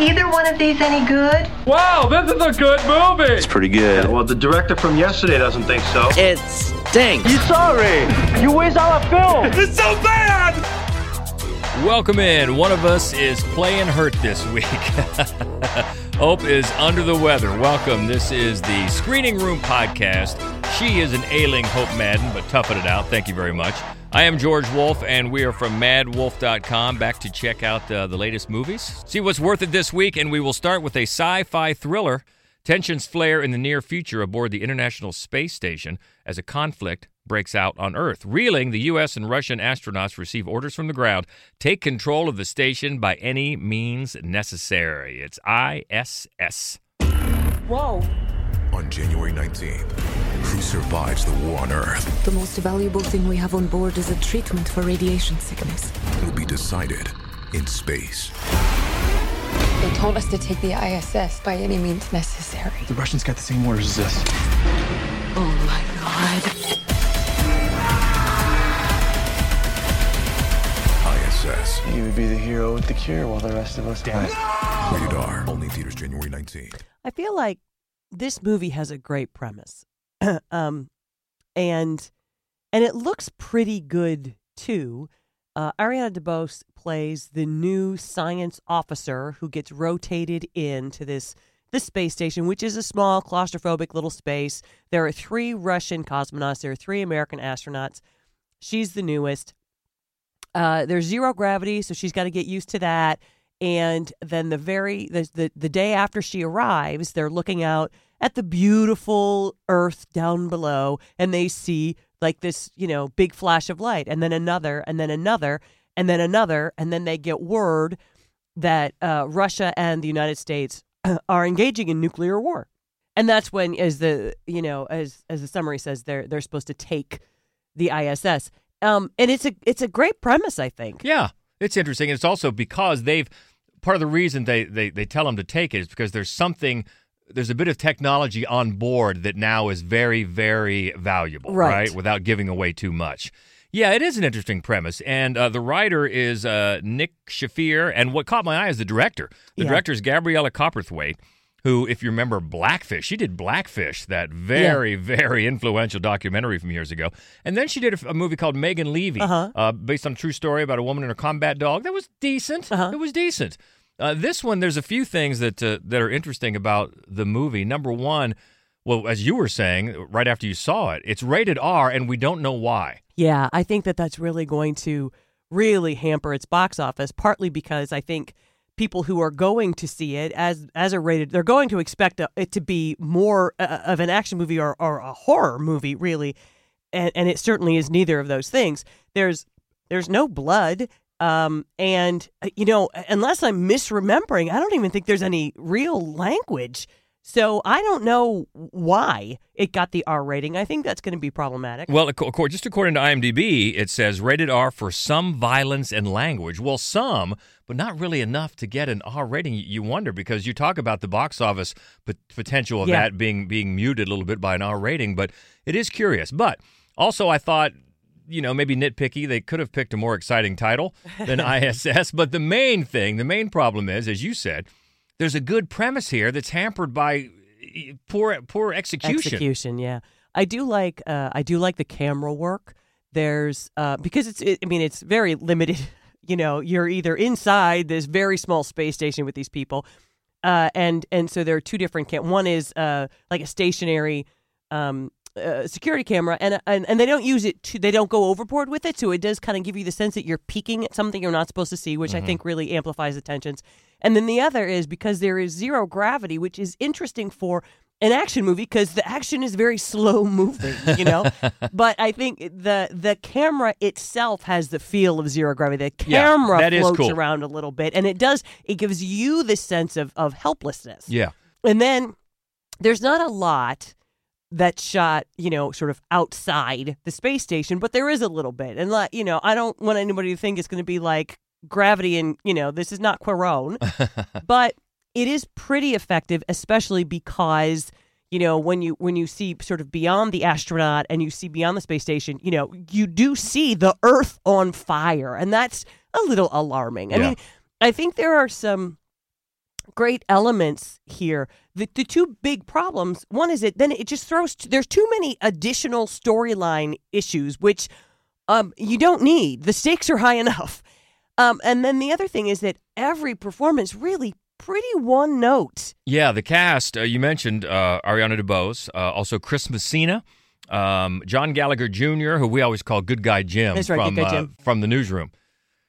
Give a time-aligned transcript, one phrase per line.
[0.00, 1.50] either one of these any good?
[1.66, 3.32] Wow, this is a good movie.
[3.32, 4.08] It's pretty good.
[4.08, 6.08] Well, the director from yesterday doesn't think so.
[6.16, 7.30] It stinks.
[7.30, 8.02] You sorry?
[8.40, 9.46] You waste all our film.
[9.60, 10.54] It's so bad.
[11.84, 12.56] Welcome in.
[12.56, 14.64] One of us is playing hurt this week.
[16.16, 17.50] Hope is under the weather.
[17.58, 18.06] Welcome.
[18.06, 20.36] This is the Screening Room Podcast.
[20.78, 23.06] She is an ailing Hope Madden, but toughing it out.
[23.08, 23.74] Thank you very much.
[24.10, 28.16] I am George Wolf, and we are from maddwolf.com back to check out uh, the
[28.16, 29.04] latest movies.
[29.06, 32.24] See what's worth it this week, and we will start with a sci fi thriller.
[32.64, 37.54] Tensions flare in the near future aboard the International Space Station as a conflict breaks
[37.54, 38.24] out on Earth.
[38.24, 39.14] Reeling, the U.S.
[39.14, 41.26] and Russian astronauts receive orders from the ground
[41.60, 45.20] take control of the station by any means necessary.
[45.20, 46.78] It's ISS.
[47.68, 48.02] Whoa.
[48.72, 53.54] On January 19th, who survives the war on Earth The most valuable thing we have
[53.54, 55.92] on board is a treatment for radiation sickness.
[56.18, 57.10] It will be decided
[57.54, 58.30] in space.
[59.80, 62.84] They told us to take the ISS by any means necessary.
[62.88, 64.24] The Russians got the same orders as us.
[65.36, 66.42] Oh my god.
[71.28, 71.80] ISS.
[71.94, 74.28] You would be the hero with the cure while the rest of us die.
[74.92, 75.44] Rated R.
[75.46, 76.80] Only in theaters January 19th.
[77.04, 77.58] I feel like
[78.10, 79.84] this movie has a great premise,
[80.50, 80.88] um,
[81.56, 82.10] and
[82.72, 85.08] and it looks pretty good too.
[85.56, 91.34] Uh, Ariana DeBose plays the new science officer who gets rotated into this
[91.70, 94.62] the space station, which is a small claustrophobic little space.
[94.90, 96.60] There are three Russian cosmonauts.
[96.60, 98.00] There are three American astronauts.
[98.60, 99.52] She's the newest.
[100.54, 103.20] Uh, there's zero gravity, so she's got to get used to that.
[103.60, 108.34] And then the very the, the the day after she arrives, they're looking out at
[108.34, 113.80] the beautiful Earth down below, and they see like this, you know, big flash of
[113.80, 115.60] light, and then another, and then another,
[115.96, 117.96] and then another, and then they get word
[118.56, 120.82] that uh, Russia and the United States
[121.28, 122.68] are engaging in nuclear war,
[123.14, 126.66] and that's when, as the you know, as as the summary says, they're they're supposed
[126.66, 127.20] to take
[127.76, 128.50] the ISS.
[128.80, 131.02] Um, and it's a it's a great premise, I think.
[131.04, 131.30] Yeah,
[131.60, 132.10] it's interesting.
[132.10, 133.28] It's also because they've
[133.80, 136.30] part of the reason they, they, they tell them to take it is because there's
[136.30, 136.84] something
[137.32, 141.94] there's a bit of technology on board that now is very very valuable, Right.
[141.94, 143.30] Without giving away too much.
[143.70, 148.14] Yeah, it is an interesting premise, and uh, the writer is uh, Nick Shafir, and
[148.14, 149.28] what caught my eye is the director.
[149.56, 149.68] The Yeah.
[149.68, 151.16] director is Gabriela Cowperthwaite,
[151.64, 156.90] who, if you remember Blackfish, she did Blackfish, that very very influential documentary from years
[156.90, 157.10] ago,
[157.44, 159.50] and then she did a movie called Megan Leavey, Uh-huh.
[159.54, 161.82] uh, based on a true story about a woman and her combat dog.
[161.82, 162.72] That was decent.
[162.72, 162.90] Uh-huh.
[162.94, 163.58] It was decent.
[163.98, 167.64] Uh, this one, there's a few things that uh, that are interesting about the movie.
[167.64, 168.34] Number one,
[168.84, 172.16] well, as you were saying right after you saw it, it's rated R, and we
[172.16, 173.00] don't know why.
[173.16, 175.10] Yeah, I think that that's really going to
[175.50, 177.10] really hamper its box office.
[177.10, 178.34] Partly because I think
[178.76, 182.20] people who are going to see it as as a rated, they're going to expect
[182.20, 185.96] a, it to be more uh, of an action movie or, or a horror movie,
[185.96, 186.36] really,
[186.92, 188.84] and and it certainly is neither of those things.
[189.14, 189.44] There's
[189.90, 190.88] there's no blood.
[191.20, 196.00] Um, and uh, you know, unless I'm misremembering, I don't even think there's any real
[196.14, 196.88] language.
[197.22, 200.56] So I don't know why it got the R rating.
[200.56, 201.90] I think that's going to be problematic.
[201.90, 202.10] Well,
[202.48, 206.58] just according to IMDb, it says rated R for some violence and language.
[206.58, 207.34] Well, some,
[207.66, 209.52] but not really enough to get an R rating.
[209.54, 211.74] You- You wonder because you talk about the box office
[212.34, 213.00] potential of Yeah.
[213.02, 215.30] that being being muted a little bit by an R rating, but
[215.66, 216.30] it is curious.
[216.30, 216.60] But
[216.96, 217.72] also, I thought.
[218.28, 219.26] You know, maybe nitpicky.
[219.26, 222.12] They could have picked a more exciting title than ISS.
[222.12, 224.66] But the main thing, the main problem is, as you said,
[225.18, 227.30] there's a good premise here that's hampered by
[228.08, 229.34] poor poor execution.
[229.34, 230.00] Execution, yeah.
[230.34, 232.74] I do like uh, I do like the camera work.
[233.12, 235.78] There's uh, because it's it, I mean it's very limited.
[236.26, 239.86] You know, you're either inside this very small space station with these people,
[240.44, 242.28] uh, and and so there are two different cam.
[242.28, 244.26] One is uh, like a stationary
[244.70, 247.78] um, uh, security camera, and, and and they don't use it to.
[247.78, 250.14] They don't go overboard with it, so it does kind of give you the sense
[250.14, 253.14] that you're peeking at something you're not supposed to see, which I think really amplifies
[253.14, 253.62] the tensions.
[254.00, 257.64] And then the other is because there is zero gravity, which is interesting for
[258.00, 261.24] an action movie because the action is very slow moving, you know.
[261.72, 265.88] but I think the the camera itself has the feel of zero gravity.
[265.88, 267.10] The Yeah, camera is floats cool.
[267.10, 268.44] around a little bit, and it does.
[268.64, 271.08] It gives you the sense of of helplessness.
[271.08, 271.30] Yeah.
[271.64, 272.14] And then
[272.78, 273.94] there's not a lot
[274.50, 278.52] that's shot, you know, sort of outside the space station, but there is a little
[278.52, 278.76] bit.
[278.78, 281.38] And like, you know, I don't want anybody to think it's going to be like
[281.68, 283.76] gravity and, you know, this is not Cuarón,
[284.46, 284.74] but
[285.14, 287.90] it is pretty effective, especially because
[288.30, 291.48] you know when you when you see sort of beyond the astronaut and you see
[291.48, 295.86] beyond the space station you know you do see the earth on fire and that's
[296.12, 297.22] a little alarming i Yeah.
[297.28, 297.36] mean
[297.80, 298.98] i think there are some
[299.94, 301.48] great elements here.
[301.74, 303.24] The the two big problems.
[303.28, 304.54] One is it then it just throws.
[304.54, 307.88] There's too many additional storyline issues which
[308.48, 309.64] um you don't need.
[309.64, 310.82] The stakes are high enough.
[311.38, 315.94] Um, and then the other thing is that every performance really pretty one note.
[316.04, 320.24] Yeah, the cast uh, you mentioned uh, Ariana DeBose, uh, also Chris Messina,
[320.68, 324.28] um, John Gallagher Jr., who we always call Good Guy Jim right, from Good Guy
[324.28, 324.56] uh, Jim.
[324.62, 325.30] from the newsroom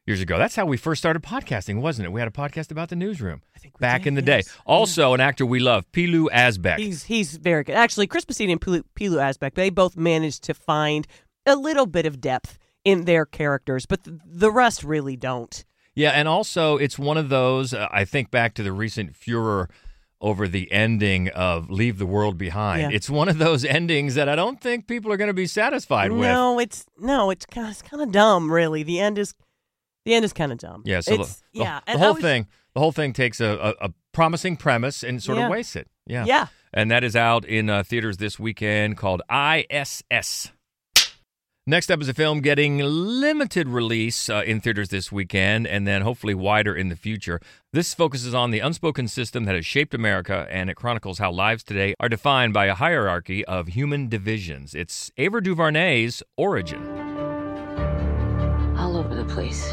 [0.09, 0.37] years ago.
[0.37, 2.11] That's how we first started podcasting, wasn't it?
[2.11, 4.37] We had a podcast about the newsroom I think back did, in the day.
[4.37, 4.57] yes.
[4.65, 6.79] Also, an actor we love, Pilou Asbæk.
[6.79, 7.75] He's he's very good.
[7.75, 11.07] Actually, Chris Messina and Pilou, Pilou Asbæk, they both managed to find
[11.45, 15.63] a little bit of depth in their characters, but th- the rest really don't.
[15.95, 17.73] Yeah, and also it's one of those.
[17.73, 19.69] Uh, I think back to the recent furor
[20.21, 22.81] over the ending of Leave the World Behind.
[22.81, 22.95] Yeah.
[22.95, 26.11] It's one of those endings that I don't think people are going to be satisfied
[26.11, 26.21] with.
[26.21, 28.83] No, it's no, it's kind of, it's kind of dumb, really.
[28.83, 29.33] The end is
[30.05, 30.83] the end is kind of dumb.
[30.85, 33.39] Yeah, so the, It's- the- yeah, the and whole was- thing, the whole thing takes
[33.41, 35.45] a, a, a promising premise and sort Yeah.
[35.45, 35.87] of wastes it.
[36.07, 36.47] Yeah, Yeah.
[36.73, 40.51] and that is out in uh, theaters this weekend called ISS.
[41.67, 46.01] Next up is a film getting limited release uh, in theaters this weekend and then
[46.01, 47.39] hopefully wider in the future.
[47.73, 51.63] This focuses on the unspoken system that has shaped America and it chronicles how lives
[51.63, 54.73] today are defined by a hierarchy of human divisions.
[54.73, 56.81] It's Ava DuVernay's Origin.
[58.75, 59.71] All over the place.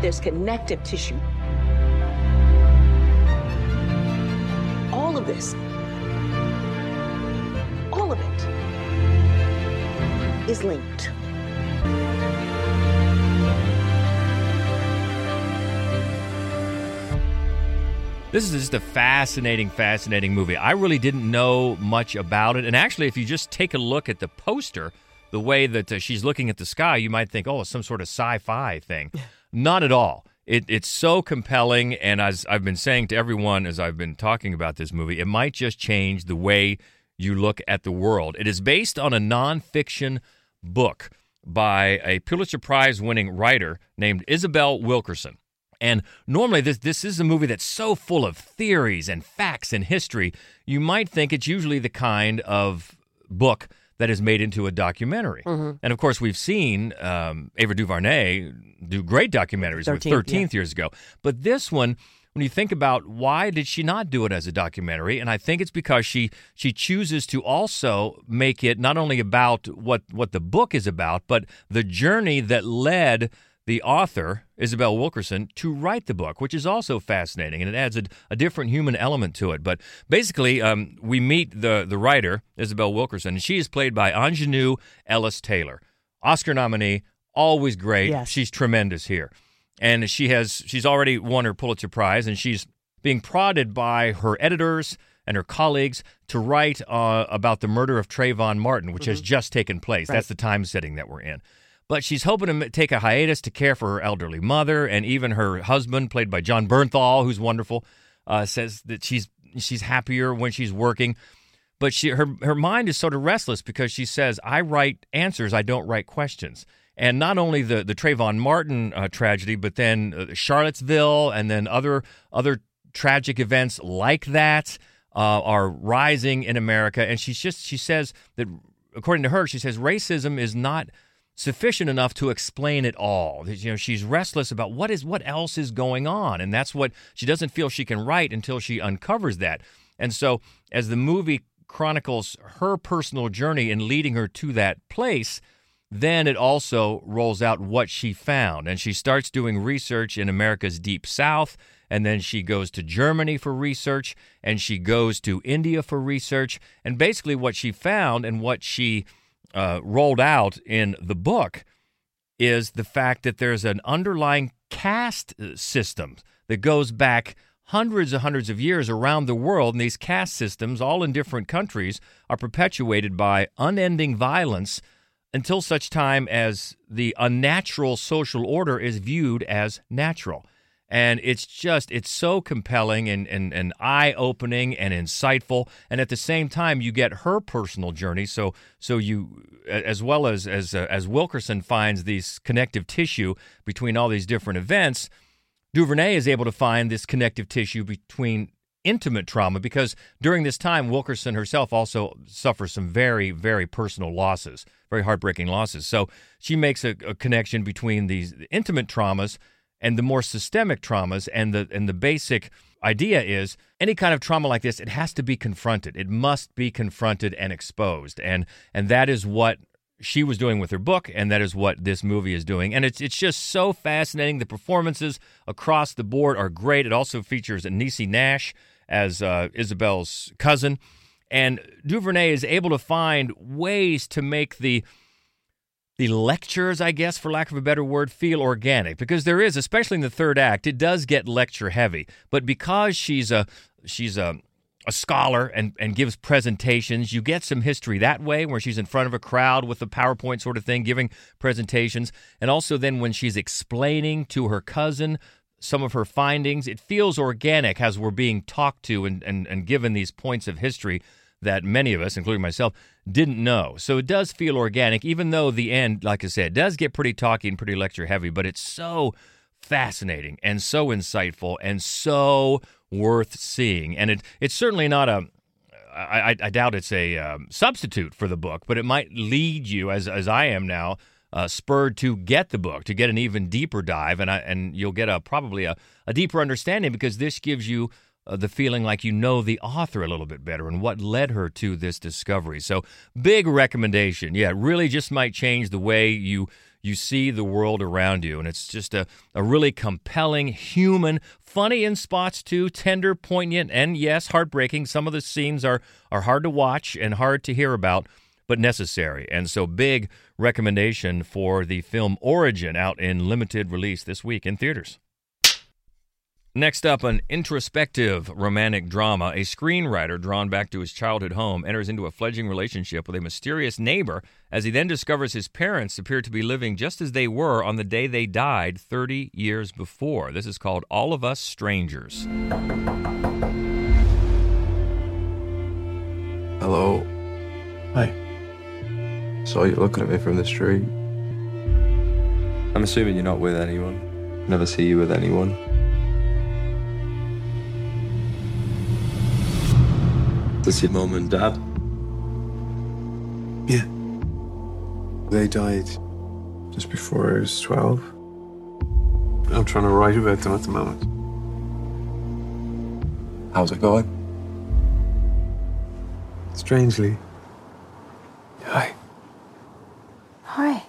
[0.00, 1.16] There's connective tissue.
[4.92, 5.54] All of this,
[7.92, 8.48] all of it,
[10.48, 11.10] is linked.
[18.30, 20.56] This is just a fascinating, fascinating movie.
[20.56, 22.64] I really didn't know much about it.
[22.64, 24.92] And actually, if you just take a look at the poster,
[25.32, 27.82] the way that uh, she's looking at the sky, you might think, oh, it's some
[27.82, 29.10] sort of sci fi thing.
[29.52, 30.24] Not at all.
[30.46, 31.94] It, it's so compelling.
[31.94, 35.26] And as I've been saying to everyone as I've been talking about this movie, it
[35.26, 36.78] might just change the way
[37.18, 38.36] you look at the world.
[38.38, 40.20] It is based on a nonfiction
[40.62, 41.10] book
[41.44, 45.38] by a Pulitzer Prize winning writer named Isabel Wilkerson.
[45.80, 49.84] And normally, this this is a movie that's so full of theories and facts and
[49.84, 50.32] history.
[50.66, 52.96] You might think it's usually the kind of
[53.30, 53.68] book
[53.98, 55.42] that is made into a documentary.
[55.82, 58.52] And of course, we've seen um, Ava DuVernay
[58.86, 60.90] do great documentaries with 13th, 13th years ago.
[61.22, 61.96] But this one,
[62.34, 65.38] when you think about why did she not do it as a documentary, and I
[65.38, 70.30] think it's because she she chooses to also make it not only about what what
[70.30, 73.30] the book is about, but the journey that led
[73.68, 77.98] the author, Isabel Wilkerson, to write the book, which is also fascinating, and it adds
[77.98, 79.62] a, a different human element to it.
[79.62, 84.10] But basically, um, we meet the the writer, Isabel Wilkerson, and she is played by
[84.10, 84.76] Aunjanue
[85.06, 85.82] Ellis Taylor,
[86.22, 87.02] Oscar nominee,
[87.34, 88.08] always great.
[88.08, 88.30] Yes.
[88.30, 89.30] She's tremendous here,
[89.78, 92.66] and she has she's already won her Pulitzer Prize, and she's
[93.02, 98.08] being prodded by her editors and her colleagues to write uh, about the murder of
[98.08, 100.08] Trayvon Martin, which has just taken place.
[100.08, 101.42] That's the time setting that we're in.
[101.88, 105.32] But she's hoping to take a hiatus to care for her elderly mother, and even
[105.32, 107.84] her husband, played by Jon Bernthal, who's wonderful,
[108.26, 111.16] uh, says that she's she's happier when she's working.
[111.80, 115.54] But she her her mind is sort of restless because she says, "I write answers,
[115.54, 120.12] I don't write questions." And not only the the Trayvon Martin uh, tragedy, but then
[120.12, 122.02] uh, Charlottesville, and then other
[122.32, 122.60] other
[122.92, 124.76] tragic events like that
[125.14, 127.06] uh, are rising in America.
[127.08, 128.48] And she's just she says that
[128.94, 130.88] according to her, she says racism is not
[131.38, 133.48] sufficient enough to explain it all.
[133.48, 136.90] You know, she's restless about what is what else is going on, and that's what
[137.14, 139.62] she doesn't feel she can write until she uncovers that.
[140.00, 140.40] And so,
[140.72, 145.40] as the movie chronicles her personal journey in leading her to that place,
[145.92, 148.66] then it also rolls out what she found.
[148.66, 151.56] And she starts doing research in America's Deep South.
[151.90, 154.14] And then she goes to Germany for research.
[154.42, 156.58] And she goes to India for research.
[156.84, 159.06] And basically, what she found and what she
[159.54, 161.64] uh, rolled out in the book
[162.38, 166.16] is the fact that there's an underlying caste uh, system
[166.48, 169.74] that goes back hundreds and hundreds of years around the world.
[169.74, 172.00] And these caste systems, all in different countries,
[172.30, 174.80] are perpetuated by unending violence
[175.34, 180.46] until such time as the unnatural social order is viewed as natural.
[180.88, 185.68] And it's just, it's so compelling and, and, and eye opening and insightful.
[185.90, 188.24] And at the same time, you get her personal journey.
[188.24, 193.34] So, so you, as well as, as, uh, as Wilkerson finds these connective tissue
[193.66, 195.10] between all these different events,
[195.74, 198.50] DuVernay is able to find this connective tissue between
[198.84, 204.64] intimate trauma because during this time Wilkerson herself also suffers some very very personal losses,
[204.88, 205.86] very heartbreaking losses.
[205.86, 209.36] So she makes a, a connection between these intimate traumas
[209.80, 212.50] and the more systemic traumas and the and the basic
[212.82, 215.96] idea is any kind of trauma like this it has to be confronted.
[215.96, 218.20] It must be confronted and exposed.
[218.20, 219.58] And and that is what
[220.00, 222.74] she was doing with her book and that is what this movie is doing.
[222.74, 224.38] And it's it's just so fascinating.
[224.38, 226.86] The performances across the board are great.
[226.86, 228.54] It also features Niecy Nash
[228.88, 230.78] as uh, Isabel's cousin.
[231.30, 234.82] And DuVernay is able to find ways to make the
[235.98, 239.56] the lectures, I guess, for lack of a better word, feel organic because there is,
[239.56, 242.06] especially in the third act, it does get lecture heavy.
[242.30, 243.46] But because she's a
[243.84, 244.38] she's a
[244.86, 247.12] a scholar and, and gives presentations.
[247.12, 249.86] You get some history that way, where she's in front of a crowd with a
[249.86, 252.10] PowerPoint sort of thing, giving presentations.
[252.40, 255.18] And also, then when she's explaining to her cousin
[255.60, 259.66] some of her findings, it feels organic as we're being talked to and, and, and
[259.66, 261.02] given these points of history
[261.42, 262.72] that many of us, including myself,
[263.10, 263.74] didn't know.
[263.78, 267.14] So it does feel organic, even though the end, like I said, does get pretty
[267.14, 269.14] talky and pretty lecture heavy, but it's so
[269.60, 273.96] fascinating and so insightful and so worth seeing.
[273.96, 275.26] And it, it's certainly not a,
[275.94, 279.90] I, I doubt it's a um, substitute for the book, but it might lead you,
[279.90, 280.96] as, as I am now,
[281.32, 284.76] uh, spurred to get the book, to get an even deeper dive, and I, and
[284.76, 285.76] you'll get a probably a,
[286.06, 287.90] a deeper understanding because this gives you
[288.28, 291.30] uh, the feeling like you know the author a little bit better and what led
[291.30, 292.60] her to this discovery.
[292.60, 292.84] So,
[293.20, 294.34] big recommendation.
[294.34, 296.48] Yeah, it really just might change the way you
[296.82, 298.38] you see the world around you.
[298.38, 303.96] And it's just a, a really compelling, human, funny in spots too, tender, poignant, and
[303.96, 304.86] yes, heartbreaking.
[304.86, 305.82] Some of the scenes are,
[306.12, 308.06] are hard to watch and hard to hear about,
[308.46, 309.26] but necessary.
[309.30, 310.08] And so, big
[310.38, 314.98] recommendation for the film Origin out in limited release this week in theaters.
[316.54, 319.32] Next up, an introspective romantic drama.
[319.34, 323.20] A screenwriter drawn back to his childhood home enters into a fledgling relationship with a
[323.20, 327.28] mysterious neighbor as he then discovers his parents appear to be living just as they
[327.28, 330.32] were on the day they died 30 years before.
[330.32, 332.26] This is called All of Us Strangers.
[336.60, 337.06] Hello.
[337.92, 338.12] Hi.
[339.44, 340.82] Saw you looking at me from the street.
[342.74, 344.46] I'm assuming you're not with anyone.
[344.48, 345.67] Never see you with anyone.
[350.68, 351.56] This your mum and dad?
[353.70, 353.86] Yeah.
[355.30, 355.86] They died
[356.74, 357.98] just before I was 12.
[359.50, 361.02] I'm trying to write about them at the moment.
[363.54, 364.06] How's it going?
[366.52, 367.16] Strangely.
[368.64, 368.92] Hi.
[370.42, 370.84] Hi.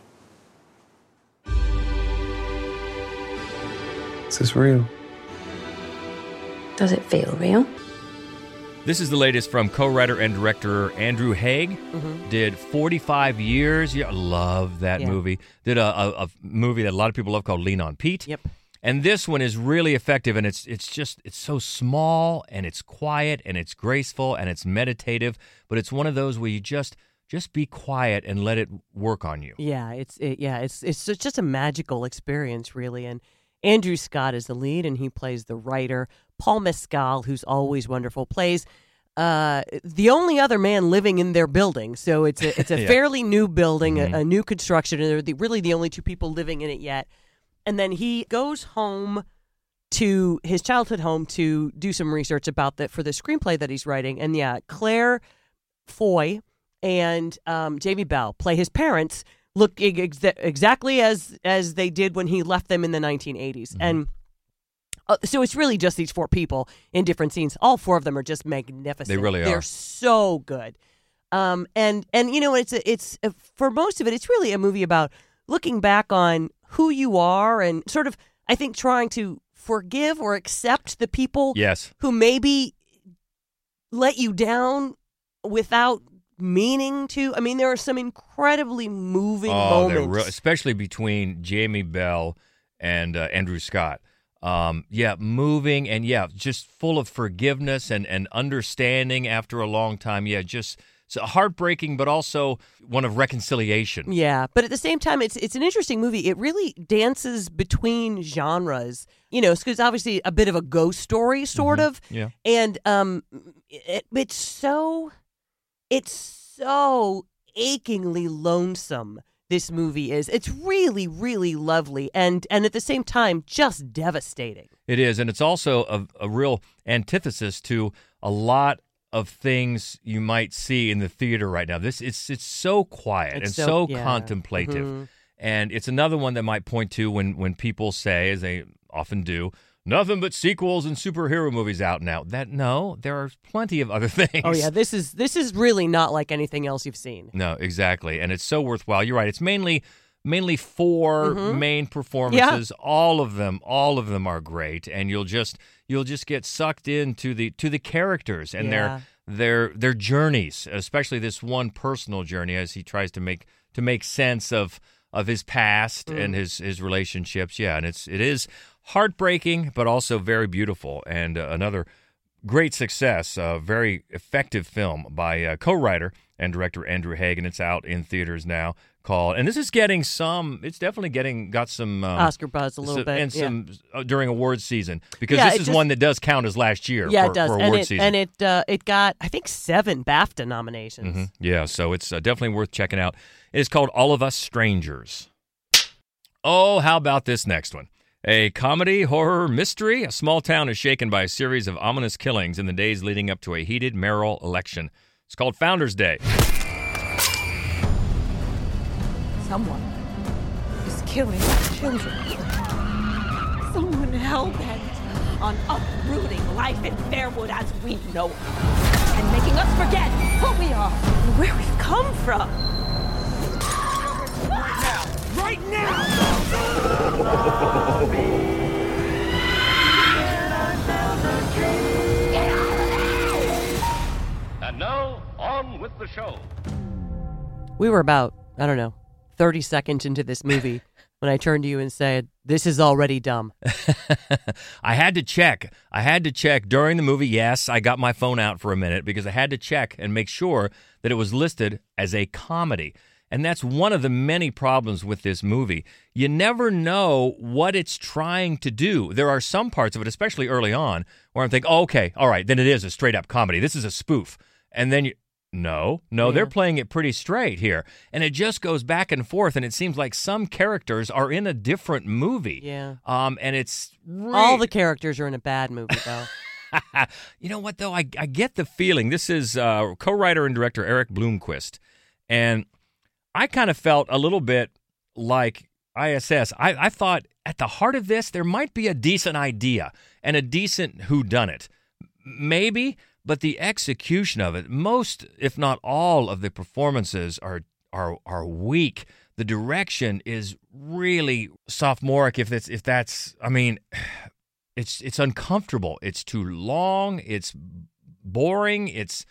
[4.28, 4.86] Is this real?
[6.76, 7.66] Does it feel real?
[8.86, 11.68] This is the latest from co-writer and director Andrew Haigh.
[11.68, 12.30] Mhm.
[12.30, 13.96] Did 45 years.
[13.96, 15.08] Yeah, I love that Yeah.
[15.10, 15.38] movie.
[15.64, 18.26] Did a, a, a movie that a lot of people love called Lean on Pete.
[18.28, 18.42] Yep.
[18.82, 22.82] And this one is really effective, and it's it's just it's so small and it's
[22.82, 26.96] quiet and it's graceful and it's meditative, but it's one of those where you just
[27.28, 29.54] just be quiet and let it work on you.
[29.58, 33.06] Yeah, it's it, yeah, it's it's just a magical experience, really.
[33.06, 33.20] And
[33.64, 36.08] Andrew Scott is the lead, and he plays the writer.
[36.40, 38.66] Paul Mescal, who's always wonderful, plays
[39.18, 41.96] uh, the only other man living in their building.
[41.96, 42.88] So it's a it's a Yeah.
[42.88, 44.14] fairly new building, Mhm.
[44.14, 46.80] a, a new construction, and they're the, really the only two people living in it
[46.80, 47.08] yet.
[47.66, 49.24] And then he goes home
[49.92, 53.86] to his childhood home to do some research about that for the screenplay that he's
[53.86, 54.22] writing.
[54.22, 55.20] And yeah, Claire
[55.88, 56.40] Foy
[56.82, 59.24] and um, Jamie Bell play his parents
[59.56, 64.08] look ex- exactly as as they did when he left them in the 1980s and
[65.10, 68.18] uh, so it's really just these four people in different scenes all four of them
[68.18, 69.46] are just magnificent They really are.
[69.46, 70.78] they're so good
[71.34, 74.52] um and and you know it's a, it's a, for most of it it's really
[74.54, 75.12] a movie about
[75.48, 78.16] looking back on who you are and sort of
[78.48, 81.94] i think trying to forgive or accept the people Yes.
[82.00, 82.74] who maybe
[83.92, 84.96] let you down
[85.44, 86.02] without
[86.38, 87.36] meaning to.
[87.36, 90.08] I mean, there are some incredibly moving Oh, moments.
[90.16, 92.38] real, especially between Jamie Bell
[92.80, 94.00] and uh, Andrew Scott.
[94.42, 99.98] Um, yeah, moving and yeah, just full of forgiveness and, and understanding after a long
[99.98, 100.26] time.
[100.28, 104.14] Yeah, just so heartbreaking, but also one of reconciliation.
[104.14, 106.28] Yeah, but at the same time, it's it's an interesting movie.
[106.28, 111.46] It really dances between genres, you know, because obviously a bit of a ghost story,
[111.46, 112.30] sort of, Yeah.
[112.46, 113.24] and um,
[113.70, 115.12] it, it's so,
[115.90, 119.20] it's so achingly lonesome
[119.50, 120.30] this movie is.
[120.30, 124.70] It's really, really lovely, and and at the same time, just devastating.
[124.88, 127.92] It is, and it's also a, a real antithesis to
[128.22, 128.80] a lot
[129.12, 131.78] of things you might see in the theater right now.
[131.80, 134.04] This it's it's so quiet It's and so- so, yeah.
[134.04, 135.08] contemplative, Mhm.
[135.38, 139.24] and it's another one that might point to when when people say, as they often
[139.24, 139.52] do.
[139.90, 142.24] Nothing but sequels and superhero movies out now.
[142.24, 144.44] That no, there are plenty of other things.
[144.46, 147.30] Oh yeah, this is this is really not like anything else you've seen.
[147.34, 148.20] No, exactly.
[148.22, 149.04] And it's so worthwhile.
[149.04, 149.28] You're right.
[149.28, 149.84] It's mainly
[150.24, 151.58] mainly 4 Mhm.
[151.58, 152.72] main performances.
[152.80, 156.88] All of them, all of them are great and you'll just you'll just get sucked
[156.88, 158.72] into the to the characters and Yeah.
[158.72, 163.82] their their their journeys, especially this one personal journey as he tries to make to
[163.82, 164.80] make sense of
[165.12, 167.60] of his past and his his relationships.
[167.60, 168.48] Yeah, and it's it is
[168.84, 171.86] heartbreaking but also very beautiful and uh, another
[172.46, 177.46] great success, a very effective film by uh, co-writer and director Andrew Hagen.
[177.46, 178.76] It's out in theaters now.
[179.02, 180.60] Called, and this is getting some.
[180.62, 183.44] It's definitely getting got some um, Oscar buzz a little some- bit, and yeah.
[183.44, 186.58] some uh, during awards season because Yeah, this is just- one that does count as
[186.58, 187.08] last year.
[187.10, 188.06] Yeah, for, it does, and it season.
[188.06, 191.16] and it uh, it got I think seven BAFTA nominations.
[191.16, 191.32] Mhm.
[191.40, 193.16] Yeah, so it's uh, definitely worth checking out.
[193.54, 195.30] It is called All of Us Strangers.
[196.44, 197.88] Oh, how about this next one?
[198.26, 200.04] A comedy, horror, mystery.
[200.04, 203.30] A small town is shaken by a series of ominous killings in the days leading
[203.30, 204.92] up to a heated mayoral election.
[205.26, 206.18] It's called Founders Day.
[209.50, 209.82] Someone
[210.86, 211.40] is killing
[211.74, 212.14] children.
[213.74, 218.36] Someone hell bent on uprooting life in Fairwood as we know it
[219.18, 222.48] and making us forget who we are and where we've come from.
[225.36, 226.06] Right now!
[234.62, 236.38] And now, on with the show.
[237.80, 238.94] We were about I don't know
[239.40, 240.82] thirty seconds into this movie
[241.20, 243.54] when I turned to you and said, "This is already dumb."
[244.84, 245.74] I had to check.
[245.92, 247.28] I had to check during the movie.
[247.28, 250.14] Yes, I got my phone out for a minute because I had to check and
[250.14, 250.70] make sure
[251.02, 252.94] that it was listed as a comedy.
[253.32, 255.86] And that's one of the many problems with this movie.
[256.14, 259.14] You never know what it's trying to do.
[259.14, 262.28] There are some parts of it, especially early on, where I'm thinking, oh, okay, all
[262.28, 263.60] right, then it is a straight up comedy.
[263.60, 264.38] This is a spoof.
[264.72, 265.14] And then you,
[265.52, 267.86] no, no, they're playing it pretty straight here.
[268.14, 269.56] And it just goes back and forth.
[269.56, 272.62] And it seems like some characters are in a different movie.
[272.64, 272.98] Yeah.
[273.06, 273.92] Um, and it's
[274.32, 276.26] All the characters are in a bad movie though.
[277.40, 277.94] you know what though?
[277.94, 279.10] I, I get the feeling.
[279.10, 281.80] This is uh, co-writer and director Erik Bloomquist,
[282.28, 282.66] and
[283.34, 284.70] I kind of felt a little bit
[285.16, 286.54] like ISS.
[286.58, 289.92] I, I thought at the heart of this there might be a decent idea
[290.24, 291.68] and a decent whodunit,
[292.26, 292.98] maybe,
[293.30, 297.62] but the execution of it, most if not all of the performances are
[297.94, 299.06] are are weak.
[299.38, 302.40] The direction is really sophomoric.
[302.40, 303.82] If that's if that's, I mean
[304.76, 306.00] it's it's uncomfortable.
[306.02, 307.22] It's too long.
[307.24, 308.88] It's boring.
[308.88, 309.28] It's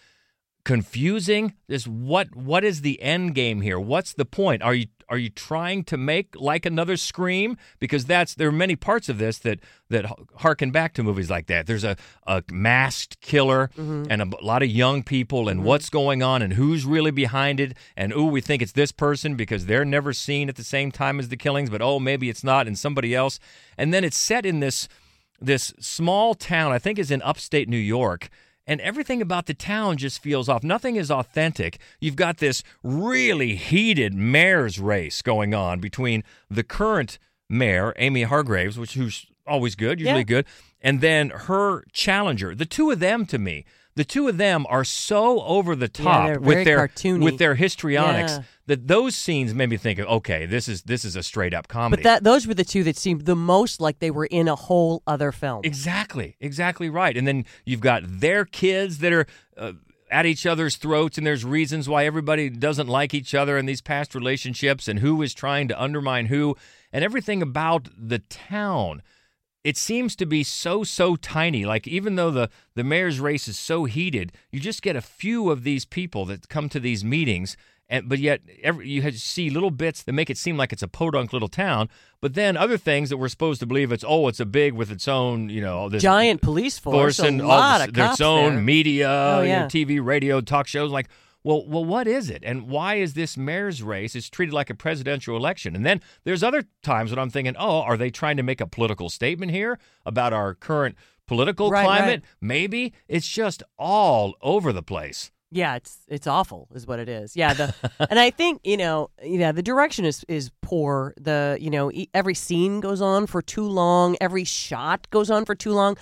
[0.65, 1.55] confusing.
[1.67, 3.81] This what what is the end game here?
[3.81, 4.63] What's the point?
[4.63, 7.57] Are you are you trying to make like another Scream?
[7.79, 11.47] Because that's there are many parts of this that that harken back to movies like
[11.47, 11.66] that.
[11.66, 14.05] There's a a masked killer mm-hmm.
[14.11, 15.68] and a lot of young people and mm-hmm.
[15.68, 19.35] what's going on and who's really behind it and ooh we think it's this person
[19.35, 22.44] because they're never seen at the same time as the killings, but oh maybe it's
[22.44, 23.38] not and somebody else.
[23.77, 24.88] And then it's set in this
[25.40, 28.29] this small town, I think is in upstate New York,
[28.68, 30.62] and everything about the town just feels off.
[30.62, 31.78] Nothing is authentic.
[32.00, 38.78] You've got this really heated mayor's race going on between the current mayor, Amy Hargreaves,
[38.78, 40.22] which who's always good, usually Yeah.
[40.24, 40.46] good,
[40.83, 42.54] and then her challenger.
[42.54, 43.64] The two of them to me,
[43.99, 47.21] the two of them are so over the top they're with their cartoony.
[47.25, 48.43] with their histrionics Yeah.
[48.69, 51.67] that those scenes made me think, of okay, this is this is a straight up
[51.67, 52.03] comedy.
[52.03, 54.55] But that those were the two that seemed the most like they were in a
[54.55, 55.63] whole other film.
[55.65, 57.17] Exactly, exactly right.
[57.17, 59.73] And then you've got their kids that are uh,
[60.13, 63.83] at each other's throats, and there's reasons why everybody doesn't like each other in these
[63.83, 66.57] past relationships, and who is trying to undermine who,
[66.93, 69.03] and everything about the town.
[69.68, 71.62] It seems to be so so tiny.
[71.66, 75.50] Like even though the the mayor's race is so heated, you just get a few
[75.50, 77.57] of these people that come to these meetings,
[77.88, 80.88] and but yet every, you see little bits that make it seem like it's a
[80.88, 81.88] podunk little town.
[82.22, 84.90] But then other things that we're supposed to believe it's oh it's a big with
[84.90, 88.26] its own you know this Giant police force, a and all lot this- of their
[88.28, 88.62] own there.
[88.62, 89.66] media, Oh, you know.
[89.66, 90.90] TV, radio, talk shows.
[90.90, 91.09] Like,
[91.44, 94.74] well, well, what is it, and why is this mayor's race is treated like a
[94.74, 95.74] presidential election?
[95.77, 98.66] And then there's other times when I'm thinking, oh, are they trying to make a
[98.66, 100.96] political statement here about our current
[101.27, 102.22] political Right, climate?
[102.22, 102.37] right.
[102.40, 105.31] Maybe it's just all over the place.
[105.51, 107.35] Yeah, it's it's awful, is what it is.
[107.35, 107.74] Yeah, the
[108.11, 111.14] and I think you know, yeah, the direction is is poor.
[111.18, 114.16] The you know, every scene goes on for too long.
[114.20, 115.96] Every shot goes on for too long.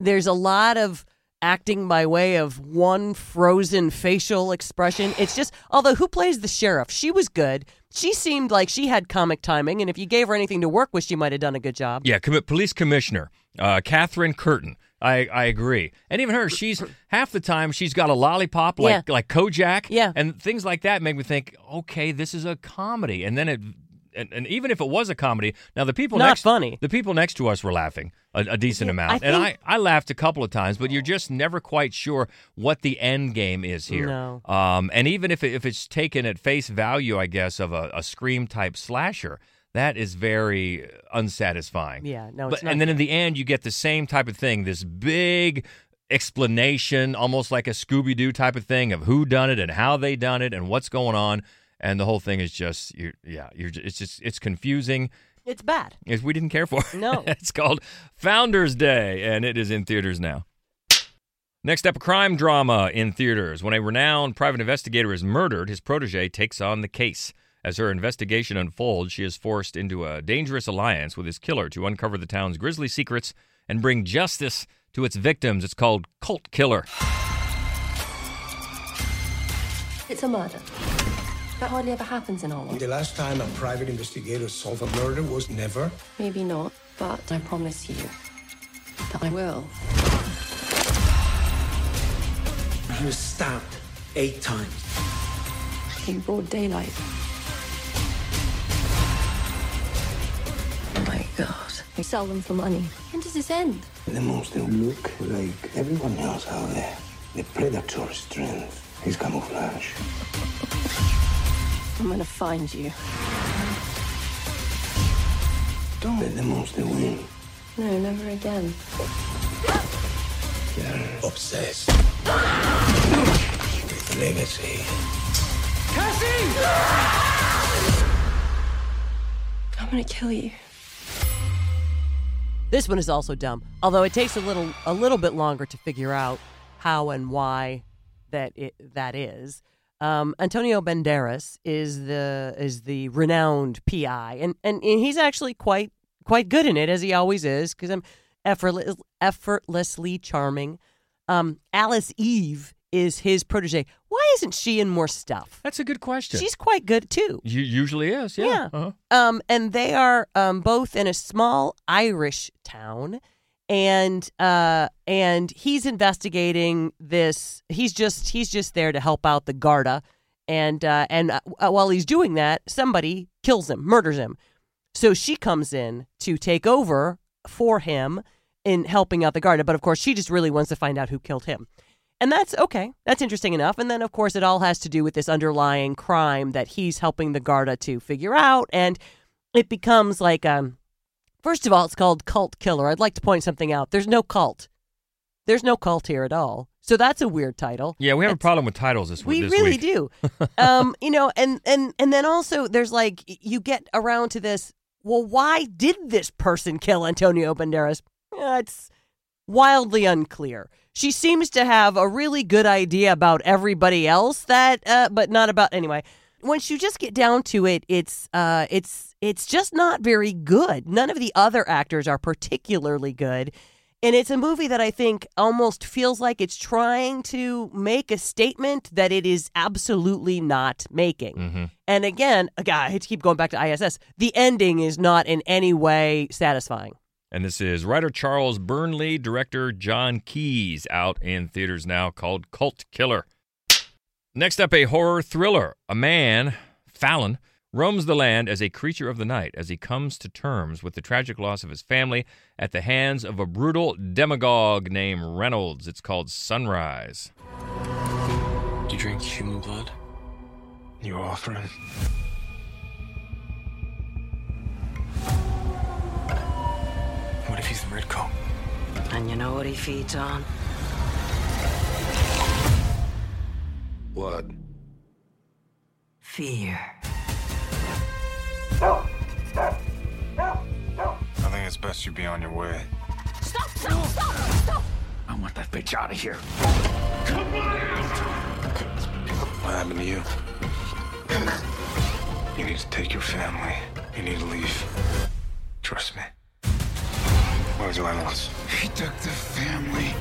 [0.00, 1.04] There's a lot of
[1.42, 5.12] acting by way of one frozen facial expression.
[5.18, 6.90] It's just, although who plays the sheriff?
[6.90, 7.64] She was good.
[7.92, 10.90] She seemed like she had comic timing, and if you gave her anything to work
[10.92, 12.02] with, she might have done a good job.
[12.04, 14.76] Yeah, commi- police commissioner uh, Catherine Curtin.
[15.00, 19.04] I, I agree, and even her, she's half the time she's got a lollipop like
[19.06, 19.12] Yeah.
[19.14, 20.12] like Kojak, Yeah.
[20.16, 23.60] and things like that make me think, okay, this is a comedy, and then it.
[24.16, 26.76] And, and even if it was a comedy, now the people Not next funny.
[26.80, 28.10] the people next to us were laughing
[28.46, 30.78] a, a decent amount, I and I, think- I laughed a couple of times.
[30.78, 34.06] But you're just never quite sure what the end game is here.
[34.06, 34.40] No.
[34.46, 37.90] Um, and even if it, if it's taken at face value, I guess of a,
[37.94, 39.38] a scream type slasher,
[39.74, 42.06] that is very unsatisfying.
[42.06, 42.72] Yeah, no, But not.
[42.72, 44.64] and then in the end, you get the same type of thing.
[44.64, 45.64] This big
[46.10, 49.96] explanation, almost like a Scooby Doo type of thing of who done it and how
[49.96, 51.42] they done it and what's going on.
[51.80, 53.70] And the whole thing is just, you're, yeah, you're.
[53.74, 55.10] It's just, it's confusing.
[55.48, 55.96] It's bad.
[56.04, 56.80] Is we didn't care for.
[56.80, 56.98] It.
[56.98, 57.24] No.
[57.26, 57.80] it's called
[58.16, 60.44] Founders Day, and it is in theaters now.
[61.64, 63.62] Next up, a crime drama in theaters.
[63.62, 67.32] When a renowned private investigator is murdered, his protege takes on the case.
[67.64, 71.86] As her investigation unfolds, she is forced into a dangerous alliance with his killer to
[71.86, 73.32] uncover the town's grisly secrets
[73.66, 75.64] and bring justice to its victims.
[75.64, 76.84] It's called Cult Killer.
[80.10, 80.60] It's a murder.
[81.60, 82.78] That hardly ever happens in our world.
[82.78, 85.90] The last time a private investigator solved a murder was never.
[86.16, 87.96] Maybe not, but I promise you
[89.10, 89.66] that I will.
[92.96, 93.76] He was stabbed
[94.14, 94.84] eight times.
[96.06, 96.92] In broad daylight.
[100.94, 101.72] Oh my god.
[101.96, 102.84] They sell them for money.
[103.10, 103.82] When does this end?
[104.06, 106.96] The monster look like everyone else out there.
[107.34, 109.92] The predator's strength is camouflage.
[112.00, 112.92] I'm gonna find you.
[116.00, 117.24] Don't let the monster win.
[117.76, 118.72] No, never again.
[120.76, 121.96] You're obsessed with
[124.20, 124.84] legacy.
[125.92, 126.44] Cassie!
[129.80, 130.52] I'm gonna kill you.
[132.70, 135.76] This one is also dumb, although it takes a little a little bit longer to
[135.78, 136.38] figure out
[136.78, 137.82] how and why
[138.30, 139.64] that it, that is.
[140.00, 145.92] Um, Antonio Banderas is the is the renowned PI, and, and and he's actually quite
[146.24, 148.02] quite good in it as he always is because I'm
[148.44, 150.78] effortless, effortlessly charming.
[151.26, 153.86] Um, Alice Eve is his protege.
[154.08, 155.60] Why isn't she in more stuff?
[155.62, 156.40] That's a good question.
[156.40, 157.40] She's quite good too.
[157.44, 158.46] You usually is, yeah.
[158.46, 158.68] Yeah.
[158.72, 158.92] Uh-huh.
[159.10, 163.20] Um, and they are um, both in a small Irish town,
[163.68, 167.62] and uh, and he's investigating this.
[167.68, 170.02] He's just he's just there to help out the Garda,
[170.46, 174.36] and uh, and uh, while he's doing that, somebody kills him, murders him.
[174.94, 178.22] So she comes in to take over for him
[178.64, 181.10] in helping out the Garda, but of course she just really wants to find out
[181.10, 181.66] who killed him.
[182.20, 182.92] And that's okay.
[183.06, 183.78] That's interesting enough.
[183.78, 186.98] And then, of course, it all has to do with this underlying crime that he's
[186.98, 188.68] helping the Garda to figure out.
[188.72, 188.98] And
[189.54, 190.77] it becomes like, um,
[191.48, 192.90] first of all, it's called Cult Killer.
[192.90, 193.90] I'd like to point something out.
[193.90, 194.68] There's no cult.
[195.46, 196.68] There's no cult here at all.
[196.82, 197.96] So that's a weird title.
[197.98, 199.40] Yeah, we have a problem with titles this, week.
[199.44, 199.80] We this really week.
[199.80, 200.10] do.
[200.58, 204.74] um, you know, and and and then also there's like you get around to this.
[205.02, 208.02] Well, why did this person kill Antonio Banderas?
[208.38, 208.90] Eh, it's
[209.46, 210.68] wildly unclear.
[210.92, 215.48] She seems to have a really good idea about everybody else that, uh, but not
[215.48, 216.02] about anyway.
[216.42, 220.88] Once you just get down to it, it's uh, it's it's just not very good.
[220.88, 223.52] None of the other actors are particularly good.
[224.00, 228.18] And it's a movie that I think almost feels like it's trying to make a
[228.18, 231.34] statement that it is absolutely not making.
[231.34, 231.64] Mm-hmm.
[231.88, 233.98] And again, again, I hate to keep going back to ISS.
[234.16, 236.92] The ending is not in any way satisfying.
[237.32, 242.84] And this is writer Charles Burnley, director Jon Keeyes, out in theaters now called Cult
[242.92, 243.26] Killer.
[244.32, 245.74] Next up, a horror thriller.
[245.88, 246.54] A man,
[246.86, 247.38] Fallon,
[247.72, 250.94] roams the land as a creature of the night as he comes to terms with
[250.94, 252.24] the tragic loss of his family
[252.58, 255.86] at the hands of a brutal demagogue named Reynolds.
[255.86, 257.30] It's called Sunrise.
[258.88, 259.90] Do you drink human blood?
[261.02, 261.68] You offering?
[267.46, 268.30] What if he's the red coat?
[269.12, 270.42] And you know what he feeds on?
[274.14, 274.46] What?
[276.18, 276.78] Fear.
[281.68, 282.80] It's best you be on your way.
[283.42, 284.82] Stop, stop, stop, stop!
[285.28, 286.38] I want that bitch out of here.
[287.26, 288.18] Come on out!
[289.62, 290.22] What happened to you?
[292.56, 293.74] You need to take your family.
[294.16, 294.82] You need to leave.
[295.82, 296.22] Trust me.
[297.76, 298.48] Where's your animals?
[298.80, 300.14] He took the family.